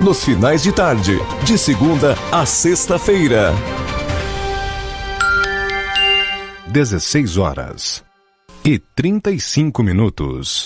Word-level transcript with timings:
nos 0.00 0.24
finais 0.24 0.62
de 0.62 0.72
tarde, 0.72 1.18
de 1.44 1.58
segunda 1.58 2.14
a 2.30 2.46
sexta-feira. 2.46 3.52
16 6.68 7.36
horas 7.36 8.04
e 8.64 8.78
35 8.78 9.82
minutos. 9.82 10.64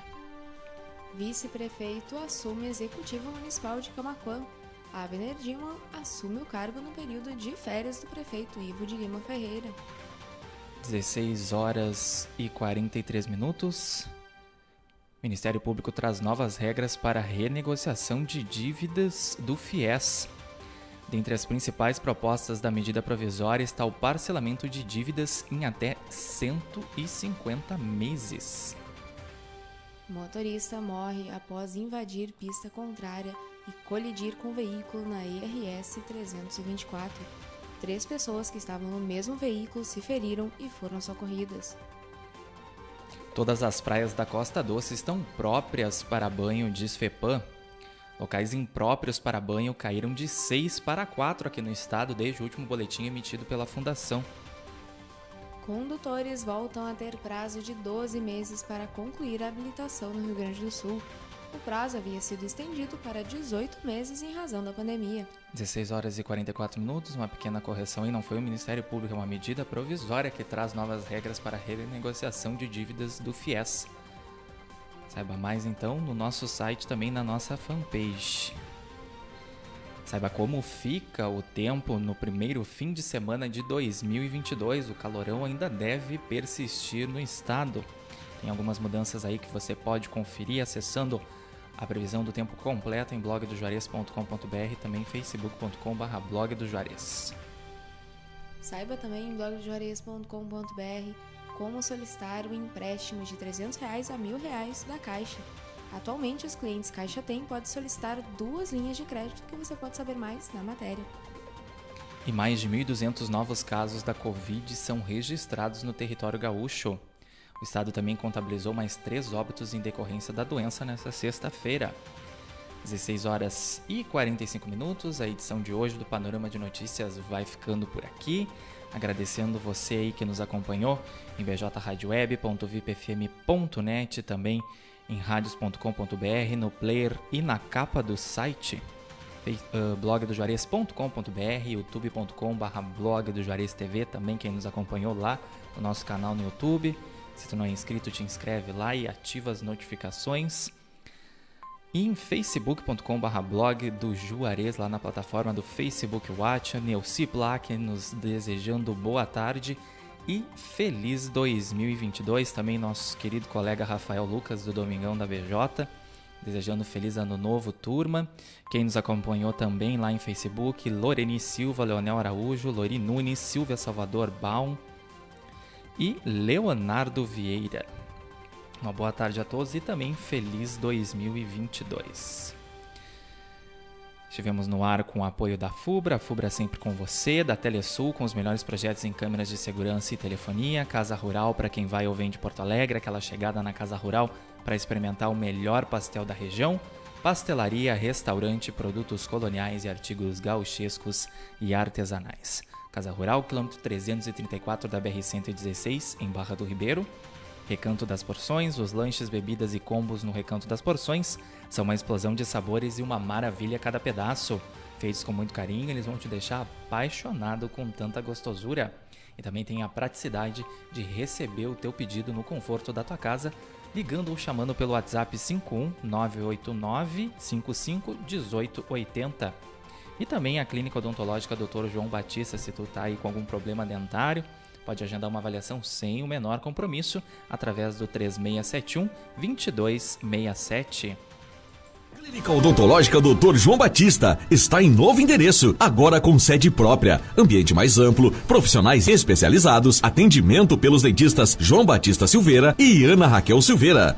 Vice-prefeito 1.15 2.17
assume 2.17 2.67
executivo 2.67 3.31
municipal 3.31 3.79
de 3.79 3.89
Camaquã. 3.91 4.41
Abner 4.93 5.35
Dilma 5.35 5.75
assume 5.93 6.41
o 6.41 6.45
cargo 6.45 6.81
no 6.81 6.91
período 6.91 7.35
de 7.35 7.51
férias 7.51 7.99
do 7.99 8.07
prefeito 8.07 8.59
Ivo 8.59 8.85
de 8.85 8.97
Lima 8.97 9.19
Ferreira. 9.21 9.69
16 10.83 11.53
horas 11.53 12.27
e 12.37 12.49
43 12.49 13.27
minutos. 13.27 14.07
Ministério 15.21 15.59
Público 15.59 15.91
traz 15.91 16.21
novas 16.21 16.57
regras 16.57 16.95
para 16.95 17.19
renegociação 17.19 18.23
de 18.23 18.41
dívidas 18.41 19.37
do 19.39 19.55
FIES. 19.55 20.29
Dentre 21.09 21.33
as 21.33 21.45
principais 21.45 21.99
propostas 21.99 22.61
da 22.61 22.71
medida 22.71 23.01
provisória 23.01 23.63
está 23.63 23.83
o 23.83 23.91
parcelamento 23.91 24.69
de 24.69 24.83
dívidas 24.83 25.45
em 25.51 25.65
até 25.65 25.97
150 26.09 27.77
meses. 27.77 28.75
Motorista 30.09 30.81
morre 30.81 31.29
após 31.29 31.75
invadir 31.75 32.31
pista 32.31 32.67
contrária 32.67 33.35
e 33.67 33.71
colidir 33.87 34.35
com 34.37 34.51
veículo 34.51 35.07
na 35.07 35.23
IRS 35.23 36.01
324. 36.01 37.13
Três 37.79 38.07
pessoas 38.07 38.49
que 38.49 38.57
estavam 38.57 38.89
no 38.89 38.99
mesmo 38.99 39.35
veículo 39.35 39.85
se 39.85 40.01
feriram 40.01 40.51
e 40.59 40.67
foram 40.67 40.99
socorridas. 40.99 41.77
Todas 43.35 43.61
as 43.61 43.79
praias 43.79 44.11
da 44.11 44.25
Costa 44.25 44.63
Doce 44.63 44.95
estão 44.95 45.23
próprias 45.37 46.01
para 46.01 46.27
banho, 46.27 46.71
diz 46.71 46.95
FEPAM. 46.95 47.43
Locais 48.19 48.51
impróprios 48.51 49.19
para 49.19 49.39
banho 49.39 49.75
caíram 49.75 50.11
de 50.11 50.27
6 50.27 50.79
para 50.79 51.05
4 51.05 51.47
aqui 51.47 51.61
no 51.61 51.71
estado 51.71 52.15
desde 52.15 52.41
o 52.41 52.45
último 52.45 52.65
boletim 52.65 53.05
emitido 53.05 53.45
pela 53.45 53.67
Fundação. 53.67 54.25
Condutores 55.69 56.43
voltam 56.43 56.87
a 56.87 56.95
ter 56.95 57.15
prazo 57.17 57.61
de 57.61 57.75
12 57.75 58.19
meses 58.19 58.63
para 58.63 58.87
concluir 58.87 59.43
a 59.43 59.49
habilitação 59.49 60.11
no 60.11 60.25
Rio 60.25 60.33
Grande 60.33 60.61
do 60.61 60.71
Sul. 60.71 60.99
O 61.53 61.59
prazo 61.59 61.95
havia 61.95 62.19
sido 62.21 62.43
estendido 62.43 62.97
para 63.03 63.23
18 63.23 63.85
meses 63.85 64.23
em 64.23 64.33
razão 64.33 64.63
da 64.63 64.73
pandemia. 64.73 65.27
16 65.53 65.91
horas 65.91 66.17
e 66.17 66.23
44 66.23 66.81
minutos, 66.81 67.13
uma 67.13 67.27
pequena 67.27 67.61
correção 67.61 68.03
e 68.03 68.09
não 68.09 68.23
foi 68.23 68.39
o 68.39 68.41
Ministério 68.41 68.81
Público, 68.81 69.13
é 69.13 69.17
uma 69.17 69.27
medida 69.27 69.63
provisória 69.63 70.31
que 70.31 70.43
traz 70.43 70.73
novas 70.73 71.05
regras 71.05 71.37
para 71.37 71.55
a 71.55 71.59
renegociação 71.59 72.55
de 72.55 72.67
dívidas 72.67 73.19
do 73.19 73.31
FIES. 73.31 73.85
Saiba 75.07 75.37
mais 75.37 75.67
então 75.67 76.01
no 76.01 76.15
nosso 76.15 76.47
site, 76.47 76.87
também 76.87 77.11
na 77.11 77.23
nossa 77.23 77.55
fanpage. 77.55 78.55
Saiba 80.09 80.27
como 80.27 80.59
fica 80.63 81.29
o 81.29 81.43
tempo 81.43 81.99
no 81.99 82.15
primeiro 82.15 82.63
fim 82.63 82.93
de 82.93 83.03
semana 83.03 83.47
de 83.47 83.61
2022. 83.61 84.89
O 84.89 84.95
calorão 84.95 85.45
ainda 85.45 85.69
deve 85.69 86.17
persistir 86.17 87.07
no 87.07 87.19
estado. 87.19 87.85
Tem 88.41 88.49
algumas 88.49 88.79
mudanças 88.79 89.23
aí 89.23 89.37
que 89.37 89.47
você 89.53 89.75
pode 89.75 90.09
conferir 90.09 90.63
acessando 90.63 91.21
A 91.77 91.85
previsão 91.85 92.23
do 92.23 92.31
tempo 92.31 92.55
completa 92.55 93.13
em 93.13 93.19
blogdojuarez.com.br 93.19 94.75
também 94.81 95.05
facebook.com.br 95.05 96.17
blog 96.27 96.55
do 96.55 96.67
Juarez. 96.67 97.31
Saiba 98.63 98.97
também 98.97 99.29
em 99.29 99.35
blogdojuarez.com.br 99.37 101.13
como 101.55 101.83
solicitar 101.83 102.47
o 102.47 102.53
empréstimo 102.55 103.23
de 103.23 103.35
300 103.35 103.77
reais 103.77 104.09
a 104.09 104.17
mil 104.17 104.39
reais 104.39 104.83
da 104.89 104.97
Caixa. 104.97 105.37
Atualmente, 105.93 106.45
os 106.45 106.55
clientes 106.55 106.91
Caixa 106.91 107.21
Tem 107.21 107.43
podem 107.43 107.65
solicitar 107.65 108.21
duas 108.37 108.71
linhas 108.71 108.95
de 108.95 109.03
crédito 109.03 109.41
que 109.43 109.55
você 109.55 109.75
pode 109.75 109.97
saber 109.97 110.15
mais 110.15 110.49
na 110.53 110.61
matéria. 110.61 111.03
E 112.27 112.31
mais 112.31 112.61
de 112.61 112.69
1.200 112.69 113.27
novos 113.27 113.63
casos 113.63 114.03
da 114.03 114.13
Covid 114.13 114.75
são 114.75 115.01
registrados 115.01 115.83
no 115.83 115.93
território 115.93 116.37
gaúcho. 116.37 116.99
O 117.59 117.63
estado 117.63 117.91
também 117.91 118.15
contabilizou 118.15 118.73
mais 118.73 118.95
três 118.95 119.33
óbitos 119.33 119.73
em 119.73 119.79
decorrência 119.79 120.33
da 120.33 120.43
doença 120.43 120.85
nesta 120.85 121.11
sexta-feira. 121.11 121.93
16 122.83 123.25
horas 123.25 123.81
e 123.89 124.05
45 124.05 124.69
minutos. 124.69 125.19
A 125.21 125.27
edição 125.27 125.61
de 125.61 125.73
hoje 125.73 125.97
do 125.97 126.05
Panorama 126.05 126.49
de 126.49 126.57
Notícias 126.57 127.17
vai 127.17 127.43
ficando 127.45 127.85
por 127.87 128.05
aqui. 128.05 128.47
Agradecendo 128.93 129.59
você 129.59 129.95
aí 129.95 130.11
que 130.11 130.25
nos 130.25 130.39
acompanhou 130.39 131.01
em 131.37 131.43
bjradioweb.vipfm.net, 131.43 134.23
também 134.23 134.63
em 135.09 135.17
radios.com.br, 135.17 136.55
no 136.57 136.69
player 136.69 137.17
e 137.31 137.41
na 137.41 137.57
capa 137.57 138.03
do 138.03 138.15
site 138.15 138.81
uh, 139.47 139.95
blogdojuarez.com.br, 139.97 141.67
youtube.com.br 141.67 142.81
blog 142.97 143.31
do 143.31 143.43
Juarez 143.43 143.73
TV, 143.73 144.05
também 144.05 144.37
quem 144.37 144.51
nos 144.51 144.65
acompanhou 144.65 145.17
lá 145.17 145.39
no 145.75 145.81
nosso 145.81 146.05
canal 146.05 146.35
no 146.35 146.43
YouTube. 146.43 146.97
Se 147.35 147.47
tu 147.47 147.55
não 147.55 147.65
é 147.65 147.69
inscrito, 147.69 148.11
te 148.11 148.21
inscreve 148.21 148.71
lá 148.71 148.95
e 148.95 149.07
ativa 149.07 149.49
as 149.49 149.61
notificações. 149.61 150.69
E 151.91 152.05
em 152.05 152.13
facebook.com.br 152.13 153.41
blog 153.49 153.89
do 153.89 154.13
Juarez, 154.13 154.77
lá 154.77 154.87
na 154.87 154.99
plataforma 154.99 155.51
do 155.51 155.63
Facebook 155.63 156.31
Watch, 156.31 156.79
Neuci 156.79 157.25
Plaque 157.25 157.75
nos 157.77 158.13
desejando 158.13 158.93
boa 158.93 159.25
tarde 159.25 159.75
e 160.29 160.45
feliz 160.55 161.27
2022. 161.27 162.51
Também 162.51 162.77
nosso 162.77 163.17
querido 163.17 163.47
colega 163.47 163.83
Rafael 163.83 164.23
Lucas 164.23 164.63
do 164.63 164.71
Domingão 164.71 165.17
da 165.17 165.25
BJ, 165.25 165.87
desejando 166.43 166.83
feliz 166.83 167.17
ano 167.17 167.35
novo, 167.35 167.71
turma. 167.71 168.29
Quem 168.69 168.83
nos 168.83 168.95
acompanhou 168.95 169.51
também 169.51 169.97
lá 169.97 170.11
em 170.11 170.19
Facebook, 170.19 170.87
Loreni 170.87 171.39
Silva, 171.39 171.83
Leonel 171.83 172.19
Araújo, 172.19 172.69
Lori 172.69 172.99
Nunes, 172.99 173.39
Silvia 173.39 173.75
Salvador 173.75 174.29
Baum, 174.29 174.77
e 175.97 176.15
Leonardo 176.23 177.25
Vieira. 177.25 177.83
Uma 178.83 178.93
boa 178.93 179.11
tarde 179.11 179.41
a 179.41 179.43
todos 179.43 179.73
e 179.73 179.79
também 179.79 180.13
feliz 180.13 180.77
2022. 180.77 182.58
Estivemos 184.29 184.67
no 184.67 184.83
ar 184.83 185.03
com 185.03 185.21
o 185.21 185.23
apoio 185.23 185.57
da 185.57 185.69
FUBRA, 185.69 186.17
a 186.17 186.19
FUBRA 186.19 186.51
sempre 186.51 186.79
com 186.79 186.91
você, 186.91 187.43
da 187.43 187.55
Telesul 187.55 188.13
com 188.13 188.23
os 188.23 188.33
melhores 188.33 188.61
projetos 188.61 189.03
em 189.03 189.11
câmeras 189.11 189.49
de 189.49 189.57
segurança 189.57 190.13
e 190.13 190.17
telefonia, 190.17 190.85
Casa 190.85 191.15
Rural 191.15 191.55
para 191.55 191.67
quem 191.67 191.87
vai 191.87 192.05
ou 192.05 192.13
vem 192.13 192.29
de 192.29 192.37
Porto 192.37 192.61
Alegre, 192.61 192.99
aquela 192.99 193.19
chegada 193.19 193.63
na 193.63 193.73
Casa 193.73 193.95
Rural 193.95 194.29
para 194.63 194.75
experimentar 194.75 195.31
o 195.31 195.35
melhor 195.35 195.85
pastel 195.85 196.23
da 196.25 196.33
região, 196.33 196.79
pastelaria, 197.23 197.95
restaurante, 197.95 198.71
produtos 198.71 199.25
coloniais 199.25 199.83
e 199.83 199.89
artigos 199.89 200.39
gauchescos 200.39 201.27
e 201.59 201.73
artesanais. 201.73 202.61
Casa 202.91 203.11
Rural, 203.11 203.43
quilômetro 203.43 203.79
334 203.79 204.87
da 204.87 205.01
BR-116, 205.01 206.17
em 206.19 206.29
Barra 206.29 206.55
do 206.55 206.65
Ribeiro. 206.65 207.05
Recanto 207.69 208.03
das 208.03 208.23
Porções, 208.23 208.79
os 208.79 208.93
lanches, 208.93 209.29
bebidas 209.29 209.75
e 209.75 209.79
combos 209.79 210.23
no 210.23 210.31
Recanto 210.31 210.67
das 210.67 210.81
Porções 210.81 211.37
são 211.69 211.83
uma 211.83 211.93
explosão 211.93 212.33
de 212.33 212.43
sabores 212.43 212.97
e 212.97 213.03
uma 213.03 213.19
maravilha 213.19 213.77
a 213.77 213.79
cada 213.79 213.99
pedaço. 213.99 214.59
Feitos 214.97 215.23
com 215.23 215.31
muito 215.31 215.53
carinho, 215.53 215.87
eles 215.87 216.07
vão 216.07 216.17
te 216.17 216.27
deixar 216.27 216.61
apaixonado 216.61 217.69
com 217.69 217.87
tanta 217.91 218.21
gostosura. 218.21 218.91
E 219.37 219.43
também 219.43 219.63
tem 219.63 219.83
a 219.83 219.87
praticidade 219.87 220.65
de 220.91 221.03
receber 221.03 221.67
o 221.67 221.75
teu 221.75 221.93
pedido 221.93 222.33
no 222.33 222.43
conforto 222.43 222.91
da 222.91 223.03
tua 223.03 223.19
casa, 223.19 223.53
ligando 223.93 224.29
ou 224.29 224.37
chamando 224.37 224.73
pelo 224.73 224.93
WhatsApp 224.93 225.37
51 225.37 225.93
989 226.01 227.31
55 227.37 228.17
1880. 228.27 229.53
E 230.19 230.25
também 230.25 230.59
a 230.59 230.65
clínica 230.65 230.97
odontológica 230.97 231.55
Dr. 231.55 231.85
João 231.93 232.07
Batista, 232.07 232.57
se 232.57 232.71
tu 232.71 232.87
tá 232.87 233.03
aí 233.03 233.15
com 233.15 233.27
algum 233.27 233.45
problema 233.45 233.85
dentário, 233.85 234.43
pode 234.85 235.03
agendar 235.03 235.29
uma 235.29 235.39
avaliação 235.39 235.83
sem 235.83 236.23
o 236.23 236.27
menor 236.27 236.59
compromisso 236.59 237.21
através 237.49 237.97
do 237.97 238.07
3671 238.07 239.09
2267. 239.37 241.17
Clínica 242.19 242.51
Odontológica 242.51 243.21
Dr. 243.21 243.55
João 243.55 243.77
Batista 243.77 244.37
está 244.51 244.83
em 244.83 244.89
novo 244.89 245.21
endereço, 245.21 245.75
agora 245.79 246.19
com 246.19 246.37
sede 246.37 246.69
própria, 246.69 247.21
ambiente 247.37 247.73
mais 247.73 247.97
amplo, 247.97 248.31
profissionais 248.47 249.07
especializados, 249.07 249.99
atendimento 250.03 250.77
pelos 250.77 251.01
dentistas 251.01 251.57
João 251.59 251.85
Batista 251.85 252.27
Silveira 252.27 252.75
e 252.77 253.03
Ana 253.05 253.25
Raquel 253.25 253.61
Silveira. 253.61 254.17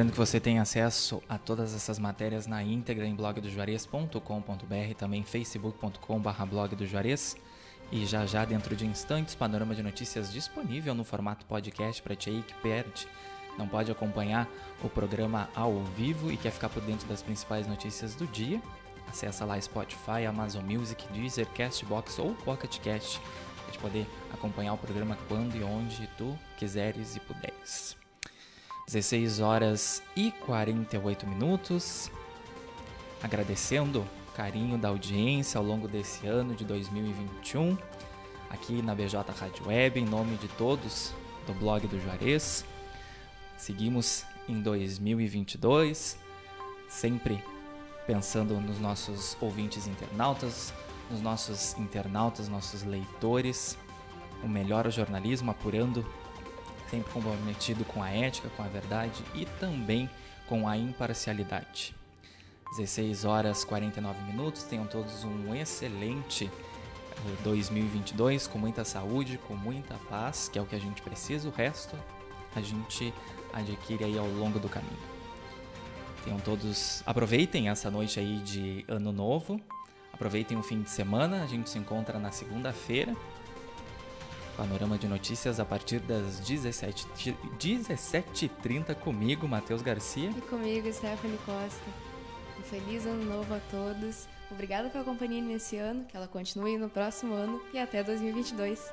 Lembrando 0.00 0.12
que 0.14 0.18
você 0.18 0.40
tem 0.40 0.58
acesso 0.58 1.22
a 1.28 1.36
todas 1.36 1.74
essas 1.74 1.98
matérias 1.98 2.46
na 2.46 2.62
íntegra 2.62 3.06
em 3.06 3.14
blogdojuarez.com.br, 3.14 4.94
também 4.96 5.22
facebook.com.br 5.22 6.44
blog 6.48 6.74
do 6.74 6.86
Juarez. 6.86 7.36
E 7.92 8.06
já 8.06 8.24
já, 8.24 8.46
dentro 8.46 8.74
de 8.74 8.86
instantes, 8.86 9.34
panorama 9.34 9.74
de 9.74 9.82
notícias 9.82 10.32
disponível 10.32 10.94
no 10.94 11.04
formato 11.04 11.44
podcast 11.44 12.00
para 12.00 12.16
ti 12.16 12.30
aí 12.30 12.42
que 12.42 12.54
perde. 12.62 13.06
Não 13.58 13.68
pode 13.68 13.92
acompanhar 13.92 14.48
o 14.82 14.88
programa 14.88 15.50
ao 15.54 15.84
vivo 15.84 16.32
e 16.32 16.38
quer 16.38 16.52
ficar 16.52 16.70
por 16.70 16.80
dentro 16.80 17.06
das 17.06 17.22
principais 17.22 17.66
notícias 17.66 18.14
do 18.14 18.26
dia. 18.26 18.58
Acesse 19.06 19.44
lá 19.44 19.60
Spotify, 19.60 20.24
Amazon 20.26 20.64
Music, 20.64 21.06
Deezer, 21.12 21.46
Castbox 21.48 22.18
ou 22.18 22.34
Pocket 22.36 22.78
Cast 22.78 23.20
para 23.66 23.78
poder 23.78 24.06
acompanhar 24.32 24.72
o 24.72 24.78
programa 24.78 25.18
quando 25.28 25.56
e 25.56 25.62
onde 25.62 26.06
tu 26.16 26.38
quiseres 26.56 27.16
e 27.16 27.20
puderes. 27.20 28.00
16 28.90 29.38
horas 29.38 30.02
e 30.16 30.32
48 30.32 31.24
minutos. 31.24 32.10
Agradecendo 33.22 34.00
o 34.00 34.32
carinho 34.32 34.76
da 34.76 34.88
audiência 34.88 35.58
ao 35.58 35.64
longo 35.64 35.86
desse 35.86 36.26
ano 36.26 36.56
de 36.56 36.64
2021, 36.64 37.78
aqui 38.50 38.82
na 38.82 38.92
BJ 38.92 39.14
Rádio 39.32 39.68
Web, 39.68 40.00
em 40.00 40.04
nome 40.04 40.36
de 40.38 40.48
todos 40.48 41.12
do 41.46 41.54
blog 41.54 41.86
do 41.86 42.00
Juarez. 42.00 42.64
Seguimos 43.56 44.24
em 44.48 44.60
2022, 44.60 46.18
sempre 46.88 47.44
pensando 48.08 48.60
nos 48.60 48.80
nossos 48.80 49.36
ouvintes 49.40 49.86
internautas, 49.86 50.74
nos 51.08 51.20
nossos 51.20 51.78
internautas, 51.78 52.48
nossos 52.48 52.82
leitores, 52.82 53.78
o 54.42 54.48
melhor 54.48 54.90
jornalismo 54.90 55.52
apurando 55.52 56.04
sempre 56.90 57.12
comprometido 57.12 57.84
com 57.84 58.02
a 58.02 58.10
ética, 58.10 58.50
com 58.56 58.62
a 58.62 58.66
verdade 58.66 59.22
e 59.34 59.44
também 59.44 60.10
com 60.48 60.68
a 60.68 60.76
imparcialidade. 60.76 61.94
16 62.76 63.24
horas 63.24 63.64
49 63.64 64.20
minutos. 64.24 64.64
Tenham 64.64 64.86
todos 64.86 65.24
um 65.24 65.54
excelente 65.54 66.50
2022 67.44 68.46
com 68.46 68.58
muita 68.58 68.84
saúde, 68.84 69.38
com 69.46 69.54
muita 69.54 69.94
paz, 70.08 70.48
que 70.48 70.58
é 70.58 70.62
o 70.62 70.66
que 70.66 70.74
a 70.74 70.80
gente 70.80 71.02
precisa. 71.02 71.48
O 71.48 71.52
resto 71.52 71.96
a 72.54 72.60
gente 72.60 73.14
adquire 73.52 74.04
aí 74.04 74.18
ao 74.18 74.26
longo 74.26 74.58
do 74.58 74.68
caminho. 74.68 74.98
Tenham 76.24 76.38
todos 76.40 77.02
aproveitem 77.06 77.68
essa 77.68 77.90
noite 77.90 78.18
aí 78.18 78.38
de 78.38 78.84
ano 78.88 79.12
novo. 79.12 79.60
Aproveitem 80.12 80.58
o 80.58 80.62
fim 80.62 80.82
de 80.82 80.90
semana. 80.90 81.42
A 81.42 81.46
gente 81.46 81.70
se 81.70 81.78
encontra 81.78 82.18
na 82.18 82.30
segunda-feira 82.30 83.16
Panorama 84.60 84.98
de 84.98 85.08
Notícias 85.08 85.58
a 85.58 85.64
partir 85.64 86.00
das 86.00 86.42
17h30 86.42 87.34
17 87.58 88.50
comigo, 89.02 89.48
Matheus 89.48 89.80
Garcia. 89.80 90.28
E 90.28 90.40
comigo, 90.42 90.92
Stephanie 90.92 91.38
Costa. 91.46 91.90
Um 92.58 92.62
feliz 92.64 93.06
ano 93.06 93.24
novo 93.24 93.54
a 93.54 93.60
todos. 93.70 94.28
Obrigada 94.50 94.90
pela 94.90 95.02
companhia 95.02 95.40
nesse 95.40 95.78
ano, 95.78 96.04
que 96.04 96.14
ela 96.14 96.28
continue 96.28 96.76
no 96.76 96.90
próximo 96.90 97.32
ano 97.32 97.58
e 97.72 97.78
até 97.78 98.02
2022. 98.02 98.92